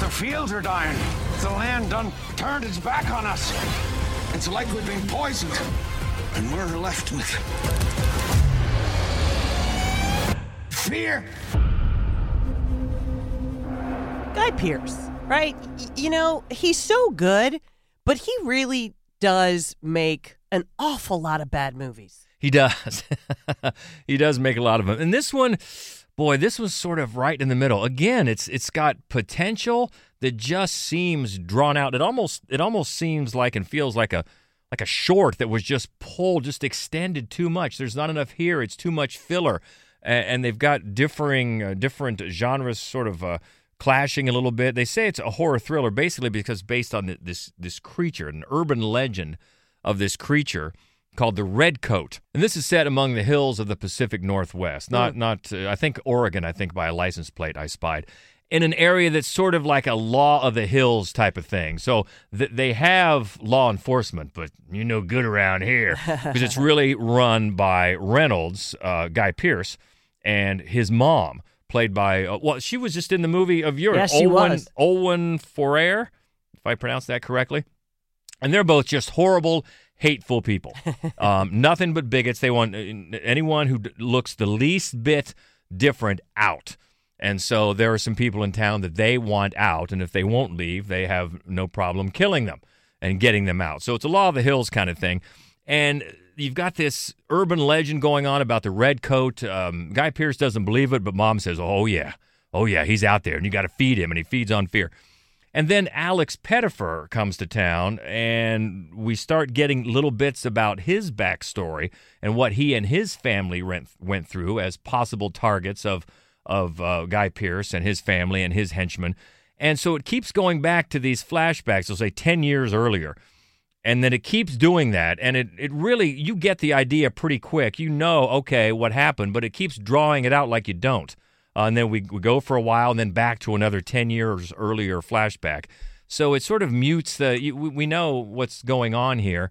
[0.00, 0.98] The fields are dying.
[1.42, 3.52] The land done turned its back on us.
[4.34, 5.56] It's like we've been poisoned.
[6.34, 8.43] And we're left with
[10.88, 11.24] fear.
[14.34, 15.56] Guy Pearce, right?
[15.78, 17.60] Y- you know, he's so good,
[18.04, 22.26] but he really does make an awful lot of bad movies.
[22.38, 23.04] He does.
[24.06, 25.00] he does make a lot of them.
[25.00, 25.56] And this one,
[26.16, 27.84] boy, this was sort of right in the middle.
[27.84, 31.94] Again, it's it's got potential that just seems drawn out.
[31.94, 34.24] It almost it almost seems like and feels like a
[34.70, 37.78] like a short that was just pulled, just extended too much.
[37.78, 38.60] There's not enough here.
[38.60, 39.62] It's too much filler.
[40.04, 43.38] And, they've got differing uh, different genres sort of uh,
[43.78, 44.74] clashing a little bit.
[44.74, 48.82] They say it's a horror thriller basically because based on this this creature, an urban
[48.82, 49.38] legend
[49.82, 50.72] of this creature
[51.16, 52.20] called the Red Coat.
[52.32, 54.90] And this is set among the hills of the Pacific Northwest.
[54.90, 58.06] Not not uh, I think Oregon, I think by a license plate I spied.
[58.50, 61.78] In an area that's sort of like a law of the hills type of thing.
[61.78, 66.94] So th- they have law enforcement, but you know good around here because it's really
[66.94, 69.76] run by Reynolds, uh, Guy Pearce,
[70.24, 73.96] and his mom, played by uh, well, she was just in the movie of yours,
[73.96, 74.68] Yes, she Olwen, was.
[74.78, 76.08] Olwen Fouéré,
[76.54, 77.64] if I pronounce that correctly.
[78.40, 79.64] And they're both just horrible,
[79.96, 80.74] hateful people.
[81.18, 82.40] um, nothing but bigots.
[82.40, 82.78] They want uh,
[83.22, 85.34] anyone who d- looks the least bit
[85.74, 86.76] different out.
[87.18, 89.92] And so there are some people in town that they want out.
[89.92, 92.60] And if they won't leave, they have no problem killing them
[93.00, 93.82] and getting them out.
[93.82, 95.22] So it's a law of the hills kind of thing.
[95.66, 96.02] And
[96.36, 99.42] you've got this urban legend going on about the red coat.
[99.44, 102.14] Um, Guy Pearce doesn't believe it, but mom says, oh, yeah.
[102.52, 103.36] Oh, yeah, he's out there.
[103.36, 104.90] And you got to feed him, and he feeds on fear.
[105.52, 111.12] And then Alex Pettyfer comes to town, and we start getting little bits about his
[111.12, 116.06] backstory and what he and his family went, went through as possible targets of
[116.46, 119.16] of uh, Guy Pearce and his family and his henchmen.
[119.58, 123.16] And so it keeps going back to these flashbacks, they'll say 10 years earlier.
[123.84, 125.18] And then it keeps doing that.
[125.20, 127.78] And it, it really, you get the idea pretty quick.
[127.78, 131.14] You know, okay, what happened, but it keeps drawing it out like you don't.
[131.54, 134.10] Uh, and then we, we go for a while and then back to another 10
[134.10, 135.66] years earlier flashback.
[136.06, 139.50] So it sort of mutes the, you, we we know what's going on here.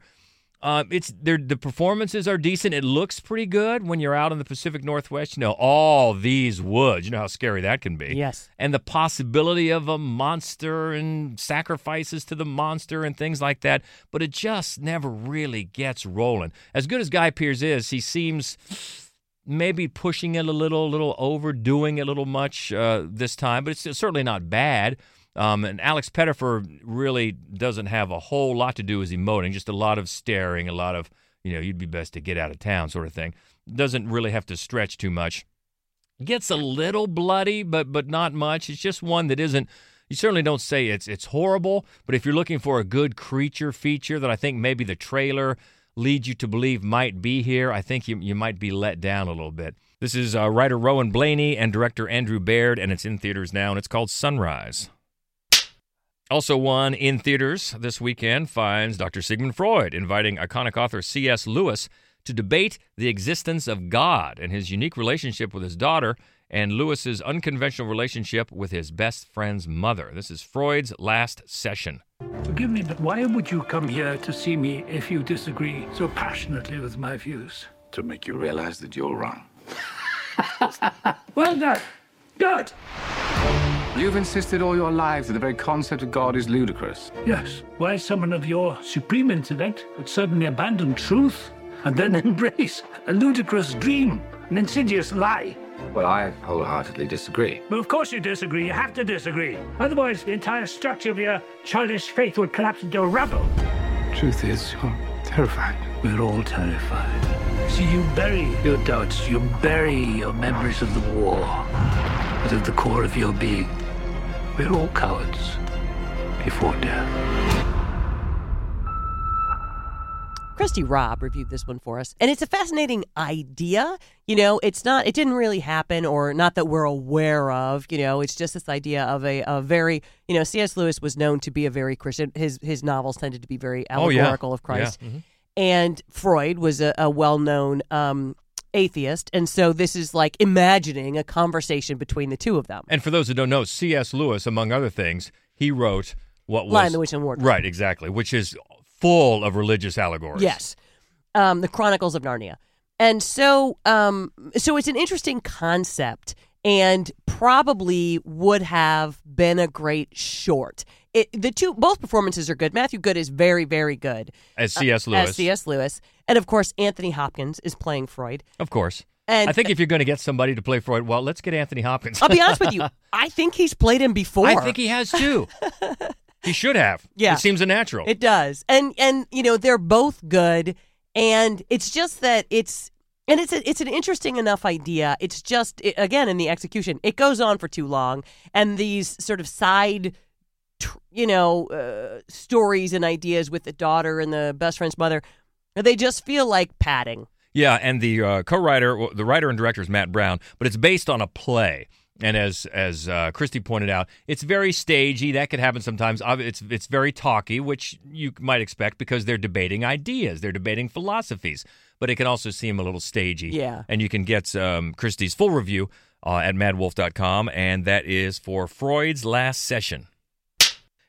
[0.63, 2.73] Uh, it's the performances are decent.
[2.73, 5.35] It looks pretty good when you're out in the Pacific Northwest.
[5.35, 7.05] You know, all these woods.
[7.05, 8.15] You know how scary that can be.
[8.15, 8.49] Yes.
[8.57, 13.81] And the possibility of a monster and sacrifices to the monster and things like that.
[14.09, 16.53] But it just never really gets rolling.
[16.73, 18.57] As good as Guy Pearce is, he seems
[19.45, 23.65] maybe pushing it a little, a little overdoing it a little much uh, this time.
[23.65, 24.95] But it's certainly not bad.
[25.35, 29.69] Um, and Alex Pettyfer really doesn't have a whole lot to do with emoting, just
[29.69, 31.09] a lot of staring, a lot of,
[31.43, 33.33] you know, you'd be best to get out of town sort of thing.
[33.73, 35.45] Doesn't really have to stretch too much.
[36.23, 38.69] Gets a little bloody, but but not much.
[38.69, 39.67] It's just one that isn't.
[40.09, 43.71] You certainly don't say it's it's horrible, but if you're looking for a good creature
[43.71, 45.57] feature that I think maybe the trailer
[45.95, 49.27] leads you to believe might be here, I think you you might be let down
[49.27, 49.75] a little bit.
[49.99, 53.71] This is uh, writer Rowan Blaney and director Andrew Baird, and it's in theaters now,
[53.71, 54.89] and it's called Sunrise.
[56.33, 59.21] Also, one in theaters this weekend finds Dr.
[59.21, 61.45] Sigmund Freud inviting iconic author C.S.
[61.45, 61.89] Lewis
[62.25, 66.17] to debate the existence of God and his unique relationship with his daughter
[66.49, 70.09] and Lewis's unconventional relationship with his best friend's mother.
[70.11, 72.01] This is Freud's last session.
[72.43, 76.07] Forgive me, but why would you come here to see me if you disagree so
[76.07, 77.67] passionately with my views?
[77.91, 79.43] To make you realize that you're wrong.
[81.35, 81.79] Well done.
[82.39, 82.71] Good.
[83.95, 87.11] You've insisted all your lives that the very concept of God is ludicrous.
[87.27, 87.61] Yes.
[87.77, 91.51] Why someone of your supreme intellect would suddenly abandon truth
[91.83, 95.55] and then embrace a ludicrous dream, an insidious lie?
[95.93, 97.61] Well, I wholeheartedly disagree.
[97.69, 98.65] But of course you disagree.
[98.65, 99.59] You have to disagree.
[99.79, 103.45] Otherwise, the entire structure of your childish faith would collapse into rubble.
[104.15, 105.77] Truth is, you're terrified.
[106.03, 107.69] We're all terrified.
[107.69, 111.37] See, you bury your doubts, you bury your memories of the war.
[112.41, 113.69] But at the core of your being,
[114.57, 115.57] we're all cowards
[116.43, 117.09] before death.
[120.55, 123.97] Christy Robb reviewed this one for us, and it's a fascinating idea.
[124.27, 127.87] You know, it's not, it didn't really happen, or not that we're aware of.
[127.89, 130.77] You know, it's just this idea of a, a very, you know, C.S.
[130.77, 132.31] Lewis was known to be a very Christian.
[132.35, 134.21] His his novels tended to be very Oh, yeah.
[134.21, 135.09] allegorical of Christ, Yeah.
[135.09, 135.23] Mhm.
[135.57, 138.35] and Freud was a, a well known um,
[138.73, 142.83] atheist, and so this is like imagining a conversation between the two of them.
[142.87, 144.13] And for those who don't know, C.S.
[144.13, 147.47] Lewis, among other things, he wrote what was Lion, the Witch, and Wardrobe.
[147.47, 148.57] Right, exactly, which is
[148.99, 150.41] full of religious allegories.
[150.41, 150.75] Yes.
[151.35, 152.55] Um, the Chronicles of Narnia.
[152.99, 160.15] And so um, so it's an interesting concept and probably would have been a great
[160.17, 160.85] short.
[161.13, 162.73] It, the two both performances are good.
[162.73, 165.07] Matthew Goode is very very good As C.S.
[165.07, 165.29] uh, Lewis.
[165.29, 165.67] as C.S.
[165.67, 168.43] Lewis, and of course Anthony Hopkins is playing Freud.
[168.59, 169.05] Of course.
[169.27, 171.53] And- I think if you're going to get somebody to play Freud, well, let's get
[171.53, 172.21] Anthony Hopkins.
[172.21, 174.47] I'll be honest with you, I think he's played him before.
[174.47, 175.47] I think he has too.
[176.43, 177.07] he should have.
[177.15, 177.33] Yeah.
[177.33, 178.07] It seems a natural.
[178.07, 178.65] It does.
[178.67, 180.75] And and you know, they're both good
[181.15, 182.91] and it's just that it's
[183.27, 185.15] and it's a, it's an interesting enough idea.
[185.19, 188.23] It's just it, again in the execution, it goes on for too long
[188.53, 190.17] and these sort of side
[190.83, 195.21] tr- you know, uh, stories and ideas with the daughter and the best friend's mother,
[195.75, 197.27] they just feel like padding.
[197.53, 201.09] Yeah, and the uh, co-writer, the writer and director is Matt Brown, but it's based
[201.09, 201.87] on a play.
[202.21, 205.31] And as as uh, Christy pointed out, it's very stagey.
[205.31, 206.21] That could happen sometimes.
[206.25, 211.65] It's it's very talky, which you might expect because they're debating ideas, they're debating philosophies.
[211.99, 213.49] But it can also seem a little stagey.
[213.49, 213.83] Yeah.
[213.87, 215.89] And you can get um, Christy's full review
[216.25, 220.07] uh, at maddwolf.com, and that is for Freud's Last Session.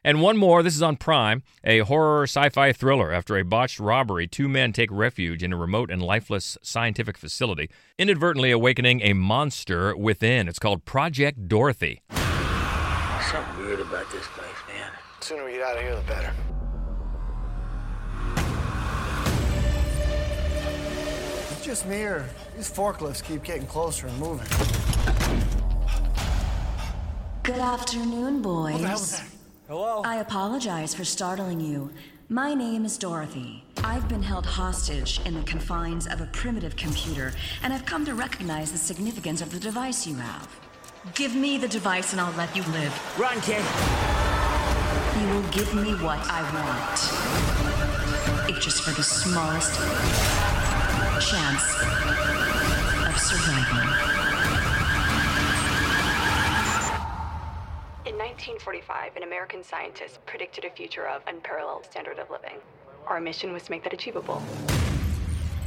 [0.06, 3.10] And one more, this is on Prime, a horror sci fi thriller.
[3.10, 7.70] After a botched robbery, two men take refuge in a remote and lifeless scientific facility,
[7.98, 10.46] inadvertently awakening a monster within.
[10.46, 12.02] It's called Project Dorothy.
[12.10, 14.90] Something weird about this place, man.
[15.20, 16.34] sooner we get out of here, the better.
[21.50, 24.46] It's just me or these forklifts keep getting closer and moving.
[27.42, 28.72] Good afternoon, boys.
[28.74, 29.33] What the hell was that?
[29.74, 30.02] Hello?
[30.04, 31.90] I apologize for startling you.
[32.28, 33.64] My name is Dorothy.
[33.82, 38.14] I've been held hostage in the confines of a primitive computer, and I've come to
[38.14, 40.48] recognize the significance of the device you have.
[41.16, 43.18] Give me the device and I'll let you live.
[43.18, 43.64] Run, kid.
[45.20, 47.00] You will give me what I want.
[48.48, 49.74] If just for the smallest
[51.28, 51.64] chance
[53.08, 54.34] of survival.
[58.06, 62.58] In 1945, an American scientist predicted a future of unparalleled standard of living.
[63.06, 64.42] Our mission was to make that achievable.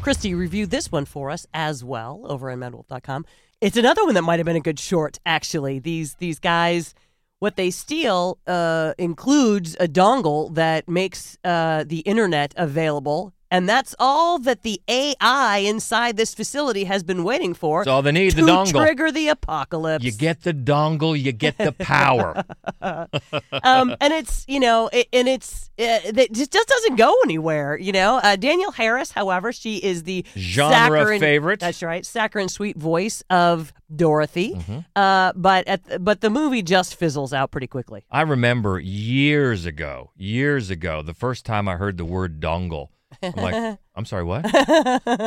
[0.04, 3.26] Christy reviewed this one for us as well over at maddwolf.com.
[3.62, 5.80] It's another one that might have been a good short, actually.
[5.80, 6.94] These these guys,
[7.40, 13.34] what they steal uh, includes a dongle that makes uh, the internet available.
[13.49, 17.81] And that's all that the AI inside this facility has been waiting for.
[17.81, 18.71] That's all they need, to the dongle.
[18.71, 20.03] trigger the apocalypse.
[20.03, 22.43] You get the dongle, you get the power.
[22.81, 27.77] um, and it's you know, it, and it's uh, it just just doesn't go anywhere.
[27.77, 31.60] You know, uh, Danielle Harris, however, she is the Genre saccharine- favorite.
[31.60, 34.55] That's right, saccharine sweet voice of Dorothy.
[34.55, 34.79] Mm-hmm.
[34.95, 38.03] Uh, but at but the movie just fizzles out pretty quickly.
[38.12, 42.89] I remember years ago, years ago, the first time I heard the word dongle.
[43.22, 44.46] I'm like, I'm sorry, what?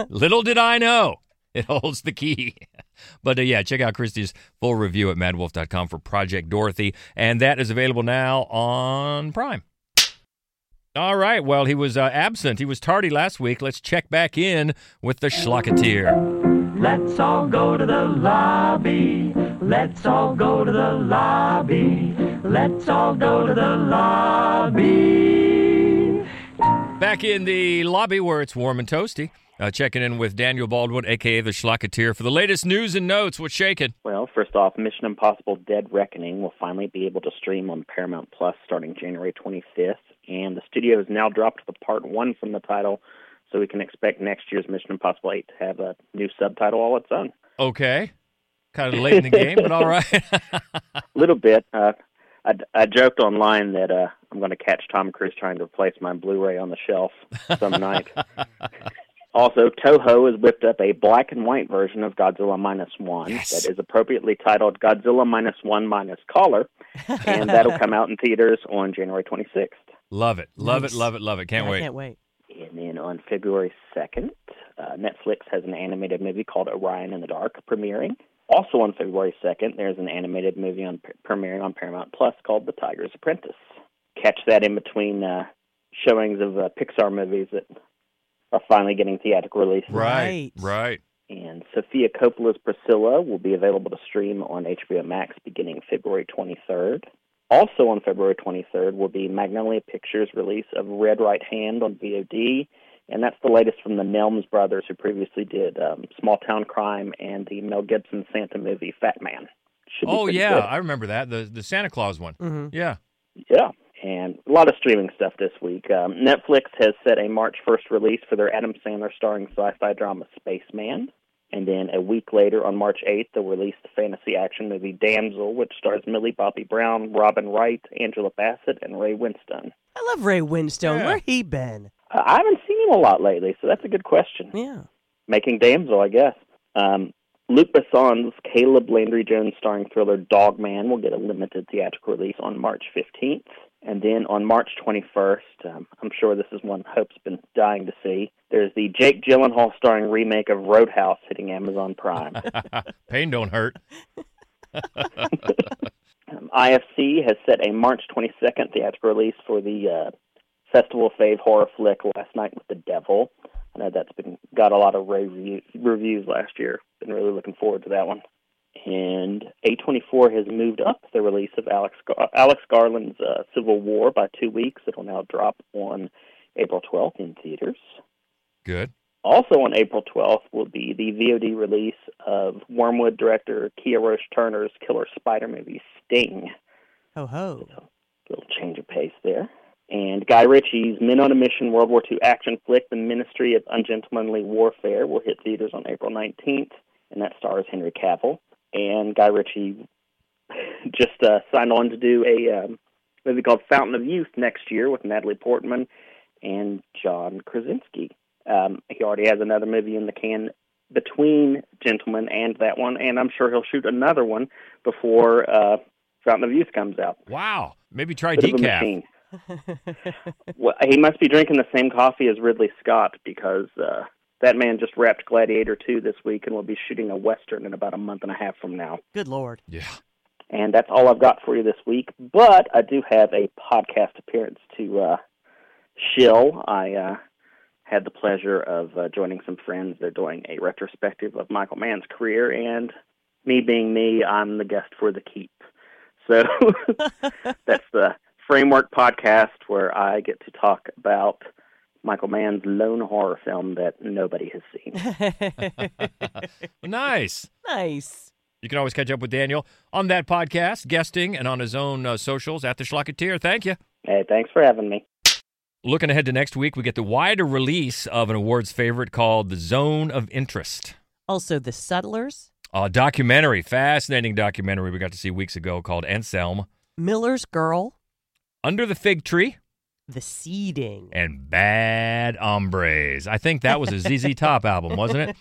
[0.10, 1.16] Little did I know.
[1.54, 2.56] It holds the key.
[3.22, 6.94] But uh, yeah, check out Christie's full review at maddwolf.com for Project Dorothy.
[7.16, 9.62] And that is available now on Prime.
[10.94, 11.42] All right.
[11.42, 12.58] Well, he was uh, absent.
[12.58, 13.62] He was tardy last week.
[13.62, 16.78] Let's check back in with the Schlocketeer.
[16.78, 19.32] Let's all go to the lobby.
[19.62, 22.14] Let's all go to the lobby.
[22.44, 25.69] Let's all go to the lobby.
[27.00, 29.30] Back in the lobby where it's warm and toasty.
[29.58, 31.40] Uh, checking in with Daniel Baldwin, a.k.a.
[31.40, 33.40] the Schlocketeer, for the latest news and notes.
[33.40, 33.94] What's shaking?
[34.04, 38.30] Well, first off, Mission Impossible Dead Reckoning will finally be able to stream on Paramount
[38.36, 39.94] Plus starting January 25th.
[40.28, 43.00] And the studio has now dropped the part one from the title,
[43.50, 46.98] so we can expect next year's Mission Impossible 8 to have a new subtitle all
[46.98, 47.32] its own.
[47.58, 48.12] Okay.
[48.74, 50.22] Kind of late in the game, but all right.
[50.52, 51.64] A little bit.
[51.72, 51.92] Uh,
[52.44, 55.94] I, I joked online that uh, I'm going to catch Tom Cruise trying to replace
[56.00, 57.12] my Blu-ray on the shelf
[57.58, 58.08] some night.
[59.32, 63.66] Also, Toho has whipped up a black and white version of Godzilla Minus One that
[63.70, 66.68] is appropriately titled Godzilla Minus One Minus Color,
[67.26, 69.68] and that'll come out in theaters on January 26th.
[70.10, 70.48] Love it.
[70.56, 70.92] Love Nice.
[70.92, 70.96] it.
[70.96, 71.20] Love it.
[71.22, 71.46] Love it.
[71.46, 71.80] Can't I wait.
[71.80, 72.18] can't wait.
[72.48, 74.30] And then on February 2nd,
[74.76, 78.16] uh, Netflix has an animated movie called Orion in the Dark premiering.
[78.50, 82.72] Also on February 2nd, there's an animated movie on premiering on Paramount Plus called The
[82.72, 83.54] Tiger's Apprentice.
[84.20, 85.44] Catch that in between uh,
[86.06, 87.66] showings of uh, Pixar movies that
[88.50, 89.94] are finally getting theatrical releases.
[89.94, 90.50] Right.
[90.58, 91.00] Right.
[91.28, 97.04] And Sofia Coppola's Priscilla will be available to stream on HBO Max beginning February 23rd.
[97.50, 102.66] Also on February 23rd will be Magnolia Pictures' release of Red Right Hand on VOD,
[103.10, 107.12] and that's the latest from the Nelms brothers who previously did um, Small Town Crime
[107.18, 109.48] and the Mel Gibson Santa movie Fat Man.
[109.98, 110.64] Should Oh yeah, good.
[110.64, 112.34] I remember that the the Santa Claus one.
[112.34, 112.70] Mhm.
[112.72, 112.96] Yeah,
[113.50, 113.70] Yeah,
[114.04, 115.90] and a lot of streaming stuff this week.
[115.90, 119.92] Um, Netflix has set a March 1st release for their Adam Sandler starring sci fi
[119.92, 121.08] drama Spaceman.
[121.52, 125.52] And then a week later, on March 8th, they'll release the fantasy action movie Damsel,
[125.56, 129.72] which stars Millie Bobby Brown, Robin Wright, Angela Bassett, and Ray Winstone.
[129.96, 131.00] I love Ray Winstone.
[131.00, 131.06] Yeah.
[131.06, 131.90] Where he been?
[132.10, 134.50] I haven't seen him a lot lately, so that's a good question.
[134.52, 134.82] Yeah.
[135.28, 136.34] Making Damsel, I guess.
[136.74, 137.12] Um,
[137.48, 142.36] Luc Besson's Caleb Landry Jones starring thriller Dog Man will get a limited theatrical release
[142.40, 143.42] on March 15th.
[143.82, 147.92] And then on March 21st, um, I'm sure this is one Hope's been dying to
[148.02, 148.30] see.
[148.50, 152.34] There's the Jake Gyllenhaal starring remake of Roadhouse hitting Amazon Prime.
[153.08, 153.76] Pain don't hurt.
[156.30, 160.10] Um, IFC has set a March 22nd theatrical release for the uh,
[160.72, 163.30] festival fave horror flick Last Night with the Devil.
[163.74, 166.80] I know that's been got a lot of rave reviews last year.
[167.00, 168.22] Been really looking forward to that one.
[168.86, 174.10] And A24 has moved up the release of Alex Gar- Alex Garland's uh, Civil War
[174.10, 174.82] by two weeks.
[174.86, 176.08] It'll now drop on
[176.56, 177.78] April 12th in theaters.
[178.64, 178.92] Good.
[179.22, 181.94] Also on April 12th will be the VOD release
[182.26, 186.50] of Wormwood director Kia Roche Turner's killer spider movie Sting.
[187.16, 187.66] Ho ho.
[188.30, 189.50] little change of pace there.
[189.90, 193.64] And Guy Ritchie's Men on a Mission World War II action flick, The Ministry of
[193.68, 196.70] Ungentlemanly Warfare, will hit theaters on April 19th,
[197.10, 198.38] and that stars Henry Cavill.
[198.72, 199.88] And Guy Ritchie
[200.94, 202.78] just uh, signed on to do a um,
[203.26, 205.88] movie called Fountain of Youth next year with Natalie Portman
[206.40, 208.10] and John Krasinski.
[208.48, 210.50] Um, he already has another movie in the can
[210.92, 214.48] between Gentlemen and that one, and I'm sure he'll shoot another one
[214.84, 215.76] before uh,
[216.24, 217.18] Fountain of Youth comes out.
[217.28, 217.74] Wow.
[217.92, 219.02] Maybe try Bit decaf.
[219.32, 219.86] Machine.
[220.56, 224.04] well, he must be drinking the same coffee as Ridley Scott because uh,
[224.40, 227.74] that man just wrapped Gladiator 2 this week and will be shooting a Western in
[227.74, 228.98] about a month and a half from now.
[229.14, 229.62] Good Lord.
[229.68, 229.86] Yeah.
[230.48, 232.08] And that's all I've got for you this week.
[232.18, 235.16] But I do have a podcast appearance to uh,
[236.16, 236.64] shill.
[236.66, 237.16] I uh,
[237.84, 239.96] had the pleasure of uh, joining some friends.
[240.00, 242.92] They're doing a retrospective of Michael Mann's career, and
[243.44, 245.52] me being me, I'm the guest for the keep.
[246.28, 246.44] So
[247.66, 248.14] that's the
[248.50, 251.40] Framework podcast where I get to talk about
[252.02, 255.88] Michael Mann's lone horror film that nobody has seen.
[256.82, 257.48] nice.
[257.68, 258.32] Nice.
[258.60, 262.04] You can always catch up with Daniel on that podcast, guesting, and on his own
[262.04, 263.40] uh, socials at the Schlocketeer.
[263.40, 263.76] Thank you.
[264.02, 265.06] Hey, thanks for having me.
[265.84, 269.48] Looking ahead to next week, we get the wider release of an awards favorite called
[269.48, 270.96] The Zone of Interest.
[271.28, 276.66] Also, The Settlers, A documentary, fascinating documentary we got to see weeks ago called Anselm.
[276.98, 277.94] Miller's Girl,
[278.62, 279.56] Under the Fig Tree,
[280.08, 281.08] The Seeding.
[281.12, 283.26] and Bad Hombres.
[283.26, 285.36] I think that was a ZZ Top album, wasn't it?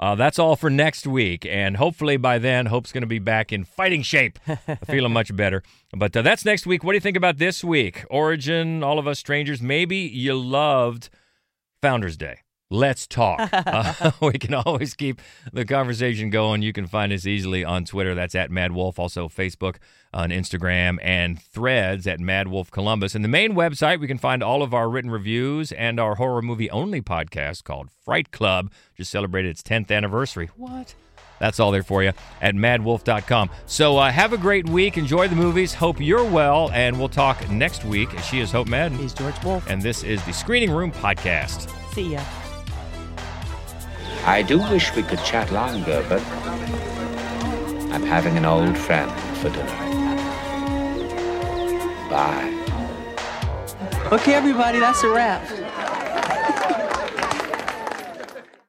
[0.00, 3.52] Uh, that's all for next week, and hopefully by then, Hope's going to be back
[3.52, 4.40] in fighting shape,
[4.86, 5.62] feeling much better.
[5.96, 6.82] But uh, that's next week.
[6.82, 8.04] What do you think about this week?
[8.10, 9.62] Origin, All of Us Strangers.
[9.62, 11.10] Maybe you loved
[11.80, 12.38] Founders Day.
[12.74, 13.50] Let's talk.
[13.64, 15.20] Uh, we can always keep
[15.52, 16.62] the conversation going.
[16.62, 18.14] You can find us easily on Twitter.
[18.14, 18.98] That's at Mad Wolf.
[18.98, 19.76] Also Facebook,
[20.12, 23.14] on Instagram, and Threads at Mad Wolf Columbus.
[23.14, 26.42] And the main website, we can find all of our written reviews and our horror
[26.42, 28.70] movie only podcast called Fright Club.
[28.96, 30.50] Just celebrated its 10th anniversary.
[30.56, 30.94] What?
[31.38, 33.50] That's all there for you at maddwolf.com.
[33.66, 34.98] So uh, have a great week.
[34.98, 35.74] Enjoy the movies.
[35.74, 36.70] Hope you're well.
[36.72, 38.10] And we'll talk next week.
[38.20, 38.98] She is Hope Madden.
[38.98, 39.68] He's George Wolf.
[39.68, 41.70] And this is the Screening Room Podcast.
[41.92, 42.22] See ya.
[44.26, 46.22] I do wish we could chat longer, but
[47.92, 49.66] I'm having an old friend for dinner.
[52.08, 52.50] Bye.
[54.12, 56.80] Okay, everybody, that's a wrap.